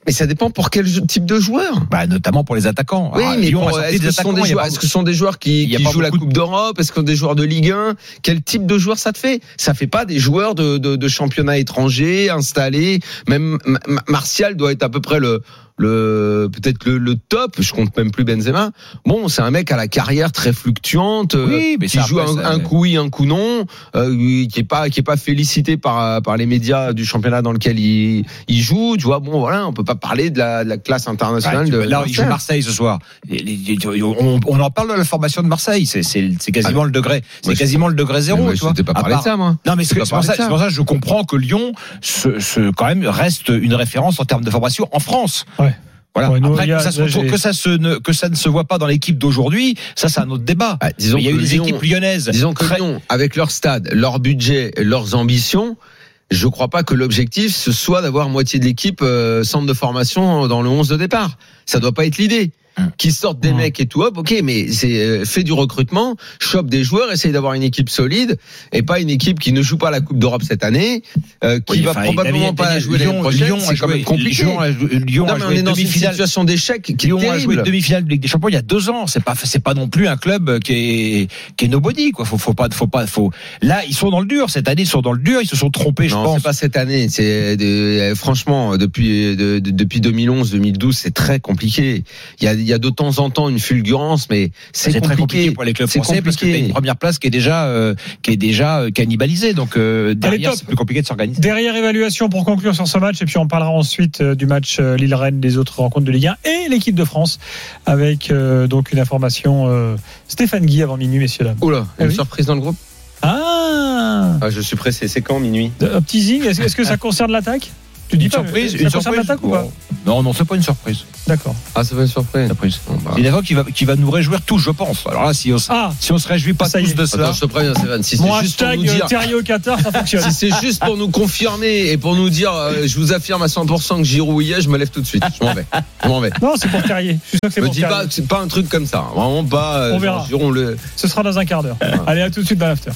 [0.07, 1.85] Mais ça dépend pour quel type de joueur.
[1.91, 3.11] Bah, notamment pour les attaquants.
[3.13, 3.47] Oui, Alors, mais
[3.93, 5.83] est-ce que, ce sont des joueurs, pas est-ce que ce sont des joueurs qui, qui
[5.83, 6.79] jouent la Coupe d'Europe?
[6.79, 9.17] Est-ce que ce sont des joueurs de Ligue 1 Quel type de joueur ça te
[9.19, 9.41] fait?
[9.57, 13.01] Ça fait pas des joueurs de, de, de championnat étranger installés.
[13.27, 15.41] Même Ma- Ma- Martial doit être à peu près le
[15.77, 17.55] le peut-être le, le top.
[17.59, 18.71] Je compte même plus Benzema.
[19.05, 22.19] Bon, c'est un mec à la carrière très fluctuante, euh, Oui, mais qui ça, joue
[22.19, 25.03] après, un, ça- un coup oui, un coup non, euh, qui est pas qui est
[25.03, 28.95] pas félicité par par les médias du championnat dans lequel il, il joue.
[28.97, 31.71] Tu vois, bon voilà, on peut pas parler de la, de la classe internationale Ouais,
[31.71, 32.23] de là, il joue.
[32.25, 32.99] Marseille ce soir.
[33.85, 35.85] On, on en parle de la formation de Marseille.
[35.85, 37.23] C'est, c'est, c'est quasiment le degré.
[37.41, 38.41] C'est quasiment le degré zéro.
[38.43, 38.73] moi, tu vois.
[38.73, 39.57] pas parlé de ça, moi.
[39.65, 40.35] Non, mais c'est, pour pour ça
[40.67, 44.49] que je comprends que Lyon, se, se- quand même, reste une référence en termes de
[44.49, 45.45] formation en France.
[45.59, 45.66] Ouais.
[46.17, 46.31] Voilà.
[46.33, 48.13] Ouais, nous, Après, il y a- que, ça se retrouve- que ça se ne, que
[48.13, 50.77] ça ne se voit pas dans l'équipe d'aujourd'hui, ça, c'est un autre débat.
[50.81, 52.29] Bah, disons il y a que eu des Lyon- équipes lyonnaises.
[52.29, 55.77] Disons que très- Lyon, avec leur stade, leur budget, leurs ambitions,
[56.31, 60.47] je crois pas que l'objectif ce soit d'avoir moitié de l'équipe euh, centre de formation
[60.47, 61.37] dans le 11 de départ.
[61.65, 62.51] Ça doit pas être l'idée.
[62.79, 62.91] Hum.
[62.97, 66.69] Qui sortent des mecs et tout, hop, ok, mais c'est euh, fait du recrutement, chope
[66.69, 68.37] des joueurs, essaye d'avoir une équipe solide
[68.71, 71.01] et pas une équipe qui ne joue pas la Coupe d'Europe cette année,
[71.43, 73.45] euh, qui Oui, va enfin, probablement pas Daniel, jouer Lyon- l'année prochaine.
[73.47, 74.43] Lyon a C'est quand même compliqué.
[74.43, 77.39] Lyon a Lyon non, mais on est dans une situation d'échec qui est Lyon a
[77.39, 77.63] joué terrible.
[77.63, 79.07] demi-finale de Ligue des Champions il y a deux ans.
[79.07, 82.25] C'est pas, c'est pas non plus un club qui est, qui est nobody, quoi.
[82.25, 83.31] Faut, faut pas, faut pas, faut.
[83.63, 84.49] Là, ils sont dans le dur.
[84.51, 85.41] Cette année, ils sont dans le dur.
[85.41, 86.37] Ils se sont trompés, je Non, pense.
[86.37, 87.07] c'est pas cette année.
[87.09, 92.03] C'est de- franchement depuis de- de- depuis 2011, 2012, c'est très compliqué.
[92.39, 95.01] Il y a, y a de temps en temps une fulgurance, mais c'est compliqué.
[95.07, 96.65] très compliqué pour les clubs français parce que compliqué.
[96.65, 99.53] une première place qui est déjà, euh, qui est déjà euh, cannibalisée.
[99.53, 101.39] Donc euh, derrière, c'est plus compliqué de s'organiser.
[101.41, 105.39] Dernière évaluation pour conclure sur ce match, et puis on parlera ensuite du match Lille-Rennes,
[105.39, 107.39] des autres rencontres de Ligue 1 et l'équipe de France,
[107.85, 109.95] avec euh, donc une information euh,
[110.27, 111.57] Stéphane Guy avant minuit, messieurs dames.
[111.61, 112.13] Oula, Ah une oui.
[112.15, 112.75] surprise dans le groupe?
[113.21, 115.07] Ah, Ah, je suis pressé.
[115.07, 115.71] C'est quand minuit?
[115.81, 117.71] Un teasing, est-ce est-ce que ça concerne l'attaque?
[118.09, 119.17] Tu dis Une pas, surprise, une surprise.
[119.17, 119.65] l'attaque ou pas
[120.05, 120.99] Non, non, c'est pas une surprise.
[121.27, 121.53] D'accord.
[121.75, 122.45] Ah, c'est pas une surprise.
[122.47, 122.79] Surprise.
[122.87, 123.11] Bon, bah.
[123.15, 125.05] C'est une époque qui va, qui va nous réjouir tous, je pense.
[125.09, 127.25] Alors là, si on, Ah, si on se réjouit pas tous de cela.
[127.25, 128.03] Attends, je te préviens, Stéphane.
[128.03, 129.05] Si mon c'est juste pour hashtag nous euh, dire.
[129.07, 130.21] Thierry au Qatar, ça fonctionne.
[130.29, 133.47] Si c'est juste pour nous confirmer et pour nous dire, euh, je vous affirme à
[133.47, 135.23] 100% que Giroud y est, je me lève tout de suite.
[135.39, 135.65] Je m'en vais.
[136.03, 136.31] Je m'en vais.
[136.41, 137.17] Non, c'est pour Terrier.
[137.25, 138.07] Je suis sûr que c'est Me pour dis pas Terrier.
[138.11, 139.05] c'est pas un truc comme ça.
[139.13, 139.79] Vraiment pas.
[139.79, 140.25] euh, On genre, verra.
[140.27, 141.75] Giroud, le- Ce sera dans un quart d'heure.
[142.07, 142.91] Allez, à tout de suite dans l'after.